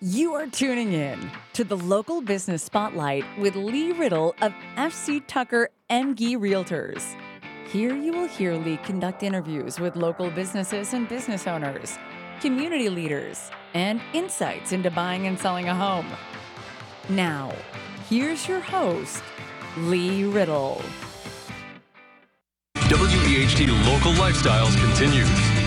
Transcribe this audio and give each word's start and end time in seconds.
You 0.00 0.34
are 0.34 0.46
tuning 0.46 0.92
in 0.92 1.18
to 1.54 1.64
the 1.64 1.76
local 1.76 2.20
business 2.20 2.62
spotlight 2.62 3.24
with 3.36 3.56
Lee 3.56 3.90
Riddle 3.90 4.32
of 4.40 4.54
FC 4.76 5.20
Tucker 5.26 5.70
Emge 5.90 6.36
Realtors. 6.36 7.02
Here 7.66 7.96
you 7.96 8.12
will 8.12 8.28
hear 8.28 8.54
Lee 8.54 8.76
conduct 8.76 9.24
interviews 9.24 9.80
with 9.80 9.96
local 9.96 10.30
businesses 10.30 10.94
and 10.94 11.08
business 11.08 11.48
owners, 11.48 11.98
community 12.40 12.88
leaders, 12.88 13.50
and 13.74 14.00
insights 14.12 14.70
into 14.70 14.88
buying 14.88 15.26
and 15.26 15.36
selling 15.36 15.68
a 15.68 15.74
home. 15.74 16.06
Now, 17.08 17.52
here's 18.08 18.46
your 18.46 18.60
host, 18.60 19.20
Lee 19.78 20.22
Riddle. 20.22 20.80
WEHT 22.76 23.66
Local 23.84 24.12
Lifestyles 24.12 24.78
continues. 24.80 25.57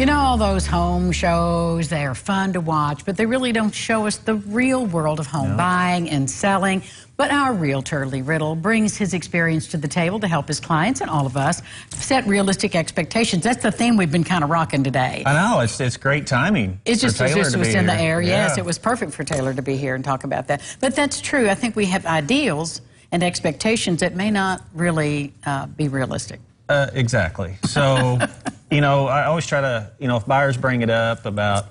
You 0.00 0.06
know, 0.06 0.18
all 0.18 0.38
those 0.38 0.66
home 0.66 1.12
shows, 1.12 1.90
they 1.90 2.06
are 2.06 2.14
fun 2.14 2.54
to 2.54 2.60
watch, 2.62 3.04
but 3.04 3.18
they 3.18 3.26
really 3.26 3.52
don't 3.52 3.74
show 3.74 4.06
us 4.06 4.16
the 4.16 4.36
real 4.36 4.86
world 4.86 5.20
of 5.20 5.26
home 5.26 5.58
buying 5.58 6.08
and 6.08 6.30
selling. 6.30 6.82
But 7.18 7.30
our 7.30 7.52
realtor, 7.52 8.06
Lee 8.06 8.22
Riddle, 8.22 8.56
brings 8.56 8.96
his 8.96 9.12
experience 9.12 9.68
to 9.72 9.76
the 9.76 9.88
table 9.88 10.18
to 10.20 10.26
help 10.26 10.48
his 10.48 10.58
clients 10.58 11.02
and 11.02 11.10
all 11.10 11.26
of 11.26 11.36
us 11.36 11.60
set 11.90 12.26
realistic 12.26 12.74
expectations. 12.74 13.44
That's 13.44 13.62
the 13.62 13.70
theme 13.70 13.98
we've 13.98 14.10
been 14.10 14.24
kind 14.24 14.42
of 14.42 14.48
rocking 14.48 14.82
today. 14.82 15.22
I 15.26 15.34
know 15.34 15.60
it's 15.60 15.78
it's 15.78 15.98
great 15.98 16.26
timing. 16.26 16.80
It's 16.86 17.02
just, 17.02 17.20
it's 17.20 17.34
just 17.34 17.52
to 17.52 17.58
was 17.58 17.74
in 17.74 17.84
the 17.84 17.94
here. 17.94 18.14
air. 18.14 18.22
Yes, 18.22 18.56
it 18.56 18.64
was 18.64 18.78
perfect 18.78 19.12
for 19.12 19.22
Taylor 19.22 19.52
to 19.52 19.60
be 19.60 19.76
here 19.76 19.94
and 19.94 20.02
talk 20.02 20.24
about 20.24 20.46
that. 20.46 20.62
But 20.80 20.96
that's 20.96 21.20
true. 21.20 21.50
I 21.50 21.54
think 21.54 21.76
we 21.76 21.84
have 21.84 22.06
ideals 22.06 22.80
and 23.12 23.22
expectations 23.22 24.00
that 24.00 24.16
may 24.16 24.30
not 24.30 24.62
really 24.72 25.34
uh, 25.44 25.66
be 25.66 25.88
realistic. 25.88 26.40
Uh, 26.70 26.88
exactly. 26.94 27.56
So, 27.64 28.16
you 28.70 28.80
know, 28.80 29.06
I 29.06 29.24
always 29.24 29.46
try 29.46 29.60
to, 29.60 29.90
you 29.98 30.08
know, 30.08 30.16
if 30.16 30.26
buyers 30.26 30.56
bring 30.56 30.82
it 30.82 30.90
up 30.90 31.26
about, 31.26 31.66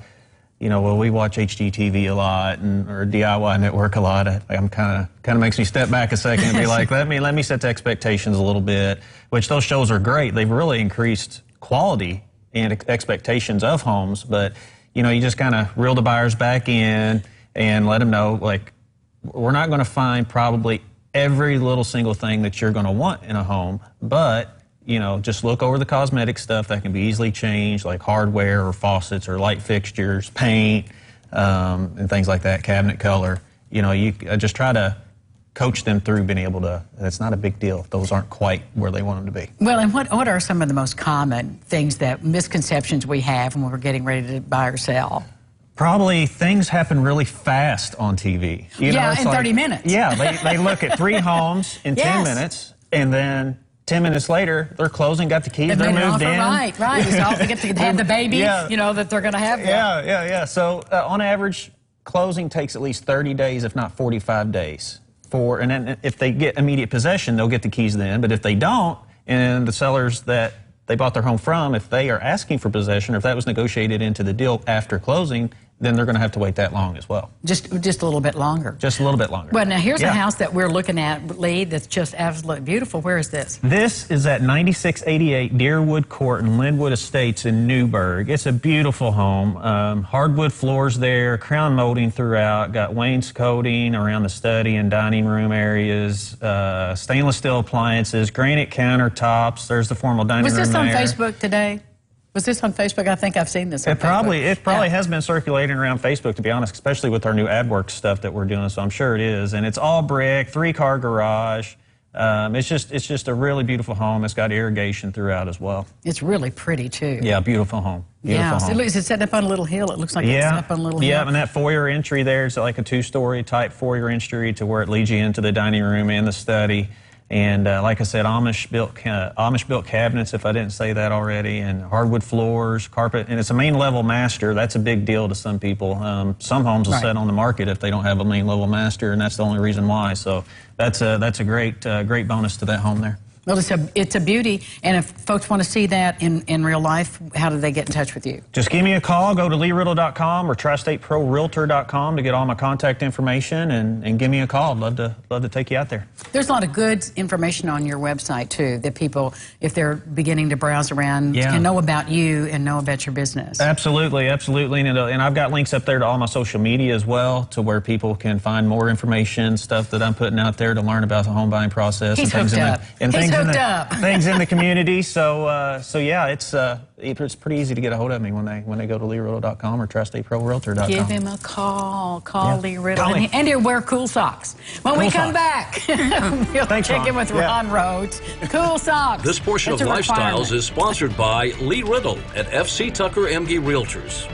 you 0.59 0.67
know, 0.70 0.81
well, 0.81 0.98
we 0.98 1.09
watch 1.09 1.38
HGTV 1.38 2.09
a 2.09 2.13
lot 2.13 2.59
and 2.59 2.89
or 2.89 3.05
DIY 3.05 3.59
Network 3.62 3.95
a 3.95 4.02
lot. 4.02 4.27
I, 4.27 4.41
I'm 4.50 4.67
kind 4.67 5.02
of 5.02 5.23
kind 5.23 5.38
of 5.38 5.41
makes 5.41 5.58
me 5.58 5.64
step 5.64 5.89
back 5.89 6.11
a 6.11 6.17
second 6.17 6.45
and 6.45 6.58
be 6.58 6.66
like, 6.67 6.91
let 6.91 7.08
me 7.08 7.19
let 7.19 7.33
me 7.33 7.44
set 7.44 7.61
the 7.61 7.67
expectations 7.67 8.36
a 8.38 8.41
little 8.41 8.61
bit. 8.61 9.00
Which 9.30 9.47
those 9.47 9.64
shows 9.64 9.89
are 9.91 10.00
great. 10.00 10.36
They've 10.36 10.50
really 10.50 10.80
increased 10.80 11.41
quality 11.59 12.23
and 12.53 12.73
ex- 12.73 12.86
expectations 12.88 13.63
of 13.63 13.81
homes. 13.81 14.23
But 14.23 14.53
you 14.94 15.03
know, 15.03 15.09
you 15.09 15.22
just 15.22 15.38
kind 15.38 15.56
of 15.56 15.78
reel 15.78 15.95
the 15.95 16.02
buyers 16.02 16.36
back 16.36 16.67
in 16.67 17.23
and 17.56 17.88
let 17.88 18.00
them 18.00 18.09
know, 18.09 18.38
like, 18.41 18.73
we're 19.23 19.52
not 19.52 19.67
going 19.67 19.80
to 19.80 19.86
find 19.86 20.28
probably 20.28 20.81
every 21.13 21.59
little 21.59 21.84
single 21.84 22.13
thing 22.13 22.44
that 22.44 22.61
you're 22.61 22.72
going 22.72 22.86
to 22.86 22.91
want 22.91 23.23
in 23.23 23.36
a 23.36 23.44
home, 23.44 23.80
but 24.02 24.58
you 24.89 24.99
know, 24.99 25.19
just 25.19 25.43
look 25.43 25.61
over 25.61 25.77
the 25.77 25.85
cosmetic 25.85 26.39
stuff 26.39 26.69
that 26.69 26.81
can 26.81 26.91
be 26.91 27.01
easily 27.01 27.31
changed, 27.31 27.85
like 27.85 28.01
hardware 28.01 28.65
or 28.65 28.73
faucets 28.73 29.29
or 29.29 29.37
light 29.37 29.61
fixtures, 29.61 30.31
paint, 30.31 30.87
um, 31.31 31.93
and 31.99 32.09
things 32.09 32.27
like 32.27 32.41
that, 32.41 32.63
cabinet 32.63 32.99
color. 32.99 33.39
You 33.69 33.83
know, 33.83 33.91
you 33.91 34.15
I 34.27 34.35
just 34.35 34.55
try 34.55 34.73
to 34.73 34.97
coach 35.53 35.83
them 35.83 35.99
through 35.99 36.23
being 36.23 36.39
able 36.39 36.61
to. 36.61 36.83
It's 36.97 37.19
not 37.19 37.33
a 37.33 37.37
big 37.37 37.59
deal 37.59 37.81
if 37.81 37.91
those 37.91 38.11
aren't 38.11 38.31
quite 38.31 38.63
where 38.73 38.89
they 38.89 39.03
want 39.03 39.23
them 39.23 39.31
to 39.31 39.39
be. 39.39 39.51
Well, 39.63 39.77
and 39.77 39.93
what, 39.93 40.11
what 40.11 40.27
are 40.27 40.39
some 40.39 40.63
of 40.63 40.67
the 40.67 40.73
most 40.73 40.97
common 40.97 41.59
things 41.65 41.99
that 41.99 42.23
misconceptions 42.23 43.05
we 43.05 43.21
have 43.21 43.55
when 43.55 43.69
we're 43.69 43.77
getting 43.77 44.05
ready 44.05 44.25
to 44.27 44.41
buy 44.41 44.69
or 44.69 44.77
sell? 44.77 45.23
Probably 45.75 46.25
things 46.25 46.67
happen 46.67 47.03
really 47.03 47.25
fast 47.25 47.93
on 47.95 48.17
TV. 48.17 48.65
You 48.79 48.91
Yeah, 48.91 49.11
it's 49.11 49.21
in 49.21 49.27
30 49.29 49.53
minutes. 49.53 49.85
Yeah, 49.85 50.15
they, 50.15 50.35
they 50.43 50.57
look 50.57 50.83
at 50.83 50.97
three 50.97 51.19
homes 51.19 51.77
in 51.83 51.95
10 51.95 52.23
minutes, 52.35 52.73
and 52.91 53.13
then 53.13 53.59
10 53.89 54.03
minutes 54.03 54.29
later, 54.29 54.73
they're 54.77 54.87
closing, 54.87 55.27
got 55.27 55.43
the 55.43 55.49
keys, 55.49 55.69
They 55.69 55.75
they're 55.75 56.09
moved 56.11 56.21
in. 56.21 56.39
right, 56.39 56.77
right. 56.79 57.05
It's 57.05 57.19
all, 57.19 57.35
they 57.35 57.47
get 57.47 57.57
to 57.59 57.73
have 57.79 57.97
the 57.97 58.03
baby, 58.05 58.37
Yeah. 58.37 58.69
you 58.69 58.77
know, 58.77 58.93
that 58.93 59.09
they're 59.09 59.21
going 59.21 59.33
to 59.33 59.39
have. 59.39 59.59
Yeah, 59.59 60.03
yeah, 60.05 60.25
yeah. 60.25 60.45
So 60.45 60.83
uh, 60.91 61.05
on 61.07 61.21
average, 61.21 61.71
closing 62.03 62.49
takes 62.49 62.75
at 62.75 62.81
least 62.81 63.03
30 63.05 63.33
days, 63.33 63.63
if 63.63 63.75
not 63.75 63.91
45 63.97 64.51
days. 64.51 64.99
For 65.29 65.59
and 65.59 65.69
then 65.69 65.97
if 66.01 66.17
they 66.17 66.31
get 66.31 66.57
immediate 66.57 66.89
possession, 66.89 67.35
they'll 67.35 67.47
get 67.47 67.61
the 67.61 67.69
keys 67.69 67.95
then. 67.97 68.21
But 68.21 68.31
if 68.31 68.41
they 68.41 68.55
don't, 68.55 68.97
and 69.28 69.67
the 69.67 69.72
sellers 69.72 70.22
that 70.23 70.53
they 70.88 70.95
bought 70.95 71.13
their 71.13 71.22
home 71.23 71.38
from, 71.38 71.75
if 71.75 71.88
they 71.89 72.09
are 72.09 72.19
asking 72.19 72.57
for 72.59 72.69
possession, 72.72 73.13
or 73.13 73.17
if 73.19 73.23
that 73.23 73.35
was 73.35 73.45
negotiated 73.45 74.01
into 74.01 74.23
the 74.23 74.33
deal 74.33 74.63
after 74.66 74.97
closing, 74.97 75.51
then 75.81 75.95
they're 75.95 76.06
going 76.06 76.16
to 76.16 76.19
have 76.22 76.31
to 76.34 76.40
wait 76.40 76.56
that 76.56 76.73
long 76.73 76.97
as 76.97 77.07
well, 77.07 77.31
Just, 77.45 77.72
just 77.81 78.01
a 78.01 78.06
little 78.06 78.19
bit 78.22 78.35
longer. 78.35 78.75
just 78.79 79.00
a 79.00 79.03
little 79.03 79.17
bit 79.17 79.29
longer. 79.31 79.50
Well, 79.53 79.66
now 79.66 79.78
here's 79.78 80.01
Yeah. 80.01 80.09
a 80.09 80.13
house 80.13 80.35
that 80.35 80.53
we're 80.53 80.67
looking 80.69 81.00
at, 81.00 81.40
Lee, 81.40 81.63
that's 81.63 81.88
just 81.88 82.13
absolutely 82.16 82.62
beautiful. 82.66 83.00
Where 83.01 83.17
is 83.17 83.29
this? 83.29 83.59
This 83.63 84.09
is 84.12 84.25
at 84.25 84.41
9688 84.41 85.57
Deerwood 85.57 86.09
Court 86.09 86.41
in 86.41 86.57
Linwood 86.57 86.91
Estates 86.91 87.45
in 87.45 87.66
Newburgh. 87.67 88.29
It's 88.29 88.45
a 88.45 88.51
beautiful 88.51 89.12
home. 89.12 89.57
Um, 89.57 90.03
hardwood 90.03 90.51
floors 90.53 90.97
there, 91.00 91.38
crown 91.38 91.75
molding 91.75 92.11
throughout, 92.11 92.72
got 92.73 92.94
wainscoting 92.94 93.96
around 93.96 94.23
the 94.23 94.29
study 94.29 94.75
and 94.75 94.91
dining 94.91 95.25
room 95.25 95.51
areas, 95.51 96.40
uh, 96.41 96.96
stainless 96.96 97.38
steel 97.38 97.59
appliances, 97.59 98.31
granite 98.31 98.69
countertops. 98.69 99.67
There's 99.67 99.88
the 99.88 99.96
formal 99.96 100.25
dining 100.25 100.44
Was 100.44 100.53
room 100.53 100.59
Was 100.61 100.69
this 100.69 100.75
on 100.75 100.85
there. 100.88 100.96
Facebook 100.96 101.40
today? 101.40 101.79
Was 102.39 102.45
this 102.45 102.63
on 102.63 102.72
Facebook? 102.72 103.05
I 103.09 103.16
think 103.16 103.35
I've 103.35 103.50
seen 103.50 103.69
this. 103.69 103.85
On 103.85 103.91
It 103.91 104.00
probably 104.00 104.39
Facebook. 104.39 104.51
it 104.51 104.63
probably 104.63 104.88
Yeah. 104.88 104.94
has 104.95 105.07
been 105.07 105.22
circulating 105.22 105.75
around 105.75 106.01
Facebook 106.01 106.35
to 106.35 106.41
be 106.41 106.50
honest, 106.50 106.73
especially 106.73 107.09
with 107.09 107.25
our 107.25 107.33
new 107.33 107.47
AdWorks 107.47 107.89
stuff 107.89 108.22
that 108.22 108.33
we're 108.33 108.45
doing. 108.45 108.69
So 108.69 108.81
I'm 108.81 108.89
sure 108.89 109.13
it 109.13 109.19
is, 109.19 109.51
and 109.53 109.66
it's 109.66 109.77
all 109.77 110.01
brick, 110.01 110.47
three 110.47 110.72
car 110.72 110.97
garage. 110.99 111.73
Um, 112.16 112.55
it's 112.55 112.66
just 112.69 112.94
it's 112.94 113.05
just 113.05 113.28
a 113.28 113.33
really 113.33 113.66
beautiful 113.66 113.94
home. 113.94 114.23
It's 114.23 114.33
got 114.33 114.53
irrigation 114.53 115.11
throughout 115.11 115.49
as 115.49 115.59
well. 115.59 115.85
It's 116.05 116.23
really 116.23 116.49
pretty 116.49 116.88
too. 116.88 117.19
Yeah, 117.22 117.41
beautiful 117.41 117.81
home. 117.81 118.05
Beautiful 118.23 118.45
Yeah. 118.51 118.57
So 118.57 118.67
home. 118.72 118.79
is 118.79 119.05
set 119.05 119.22
up 119.22 119.33
on 119.33 119.44
a 119.44 119.47
little 119.49 119.66
hill? 119.66 119.91
It 119.91 119.99
looks 119.99 120.16
like 120.16 120.23
it's 120.23 120.31
yeah, 120.31 120.59
up 120.59 120.72
on 120.72 120.79
a 120.79 120.81
little 120.81 121.03
yeah, 121.03 121.16
hill. 121.17 121.23
Yeah, 121.23 121.28
and 121.28 121.35
that 121.35 121.49
foyer 121.49 121.89
entry 121.89 122.23
there 122.23 122.45
is 122.45 122.55
like 122.55 122.78
a 122.78 122.83
two-story 122.83 123.44
type 123.44 123.73
foyer 123.73 124.07
entry 124.07 124.53
to 124.53 124.66
where 124.66 124.81
it 124.81 124.88
leads 124.88 125.09
you 125.09 125.17
into 125.17 125.41
the 125.41 125.51
dining 125.51 125.83
room 125.83 126.09
and 126.09 126.25
the 126.25 126.31
study. 126.31 126.88
And 127.31 127.67
uh, 127.67 127.84
like 127.84 128.01
I 128.01 128.06
said, 128.06 128.25
Amish 128.25 128.72
built 128.72 128.95
ca- 128.95 129.34
Amish 129.38 129.67
built 129.67 129.85
cabinets, 129.85 130.34
if 130.34 130.47
I 130.47 130.51
didn't 130.51 130.72
say 130.72 130.94
that 130.94 131.12
already, 131.12 131.59
and 131.59 131.84
hardwood 131.84 132.23
floors, 132.23 132.88
carpet, 132.88 133.28
and 133.29 133.40
it's 133.40 133.51
a 133.51 133.53
main 133.53 133.75
level 133.75 134.01
master. 134.01 134.56
That's 134.56 134.73
a 134.75 134.79
big 134.79 135.06
deal 135.06 135.29
to 135.29 135.35
some 135.35 135.59
people. 135.59 135.94
Um, 135.94 136.35
some 136.40 136.66
homes 136.66 136.88
will 136.88 136.94
Right. 136.95 137.03
set 137.03 137.17
on 137.17 137.28
the 137.28 137.34
market 137.34 137.67
if 137.67 137.79
they 137.79 137.91
don't 137.91 138.03
have 138.03 138.19
a 138.19 138.25
main 138.25 138.47
level 138.47 138.66
master, 138.66 139.12
and 139.12 139.22
that's 139.22 139.38
the 139.38 139.44
only 139.44 139.59
reason 139.59 139.88
why. 139.88 140.16
So 140.16 140.44
that's 140.75 141.01
a 141.01 141.17
that's 141.19 141.40
a 141.40 141.44
great 141.44 141.85
uh, 141.85 142.01
great 142.03 142.28
bonus 142.28 142.57
to 142.57 142.66
that 142.66 142.79
home 142.79 143.01
there. 143.01 143.19
Well, 143.49 143.57
it's 143.57 143.71
a 143.71 143.89
it's 143.95 144.13
a 144.13 144.19
beauty, 144.19 144.61
and 144.83 144.95
if 144.95 145.07
folks 145.09 145.49
want 145.49 145.63
to 145.63 145.67
see 145.67 145.87
that 145.87 146.21
in, 146.21 146.43
in 146.45 146.63
real 146.63 146.79
life, 146.79 147.19
how 147.33 147.49
do 147.49 147.57
they 147.59 147.71
get 147.71 147.87
in 147.87 147.93
touch 147.93 148.13
with 148.13 148.27
you? 148.27 148.43
Just 148.53 148.69
give 148.69 148.83
me 148.83 148.93
a 148.93 149.01
call. 149.01 149.33
Go 149.33 149.49
to 149.49 149.55
leeriddle.com 149.55 150.51
or 150.51 150.53
tristateprorealtor.com 150.53 152.15
to 152.17 152.21
get 152.21 152.35
all 152.35 152.45
my 152.45 152.53
contact 152.53 153.01
information 153.01 153.71
and, 153.71 154.05
and 154.05 154.19
give 154.19 154.29
me 154.29 154.41
a 154.41 154.45
call. 154.47 154.73
I'd 154.73 154.77
love 154.79 154.95
to 154.97 155.15
love 155.31 155.41
to 155.41 155.49
take 155.49 155.71
you 155.71 155.77
out 155.77 155.89
there. 155.89 156.07
There's 156.31 156.47
a 156.49 156.51
lot 156.53 156.63
of 156.63 156.71
good 156.73 157.03
information 157.15 157.69
on 157.69 157.87
your 157.87 157.97
website 157.97 158.49
too 158.49 158.77
that 158.79 158.93
people, 158.93 159.33
if 159.61 159.73
they're 159.73 159.95
beginning 159.95 160.49
to 160.49 160.55
browse 160.55 160.91
around, 160.91 161.35
Yeah. 161.35 161.51
can 161.51 161.63
know 161.63 161.79
about 161.79 162.07
you 162.07 162.45
and 162.51 162.63
know 162.63 162.77
about 162.77 163.07
your 163.07 163.13
business. 163.13 163.59
Absolutely, 163.59 164.27
absolutely. 164.27 164.81
And, 164.81 164.95
uh, 164.95 165.07
and 165.07 165.23
I've 165.23 165.33
got 165.33 165.51
links 165.51 165.73
up 165.73 165.85
there 165.85 165.97
to 165.97 166.05
all 166.05 166.19
my 166.19 166.27
social 166.27 166.59
media 166.61 166.93
as 166.93 167.03
well 167.03 167.45
to 167.45 167.63
where 167.63 167.81
people 167.81 168.13
can 168.16 168.37
find 168.37 168.69
more 168.69 168.89
information, 168.89 169.57
stuff 169.57 169.89
that 169.89 170.03
I'm 170.03 170.13
putting 170.13 170.37
out 170.37 170.57
there 170.57 170.75
to 170.75 170.81
learn 170.83 171.03
about 171.03 171.25
the 171.25 171.31
home 171.31 171.49
buying 171.49 171.71
process 171.71 172.19
He's 172.19 172.31
and 172.31 172.41
things 172.43 172.53
in 172.53 172.59
up. 172.59 172.81
and 172.99 173.11
He's 173.11 173.21
things 173.23 173.38
in 173.41 173.47
the 173.47 173.59
up. 173.59 173.94
things 173.95 174.27
in 174.27 174.38
the 174.38 174.45
community. 174.53 175.01
So 175.01 175.45
uh, 175.47 175.81
so 175.81 175.97
yeah, 176.00 176.27
it's 176.27 176.53
uh, 176.53 176.79
it's 176.97 177.35
pretty 177.35 177.57
easy 177.61 177.75
to 177.75 177.81
get 177.81 177.94
a 177.94 177.97
hold 177.97 178.11
of 178.11 178.22
me 178.22 178.31
when 178.31 178.45
they 178.45 178.59
when 178.61 178.77
they 178.77 178.88
go 178.88 178.97
to 178.97 179.05
leeriddle.com 179.05 179.81
or 179.81 179.88
tristateprorealtor.com. 179.88 180.88
Give 180.89 181.07
him 181.07 181.27
a 181.27 181.38
call. 181.39 182.22
Call 182.22 182.55
Yeah. 182.55 182.59
Lee 182.59 182.78
Riddle. 182.78 183.03
Call 183.05 183.13
And, 183.13 183.22
me. 183.23 183.28
he- 183.29 183.33
and 183.38 183.47
he'll 183.47 183.61
wear 183.61 183.81
cool 183.81 184.07
socks. 184.07 184.55
When 184.83 184.97
we 184.99 185.09
come 185.11 185.33
socks. 185.33 185.85
back, 185.88 185.88
we'll 186.53 186.66
Thanks, 186.66 186.88
check 186.88 186.99
Ron. 186.99 187.07
in 187.09 187.16
with 187.16 187.29
Yeah. 187.31 187.45
Ron 187.45 187.69
Rhodes. 187.72 188.22
Cool 188.49 188.78
socks. 188.79 189.23
This 189.23 189.39
portion 189.39 189.72
That's 189.75 189.81
of 189.83 189.88
Lifestyles 189.89 190.51
is 190.51 190.66
sponsored 190.66 191.16
by 191.17 191.47
Lee 191.61 191.83
Riddle 191.83 192.17
at 192.35 192.47
FC 192.47 192.94
Tucker 192.94 193.22
Emge 193.22 193.59
Realtors. 193.61 194.28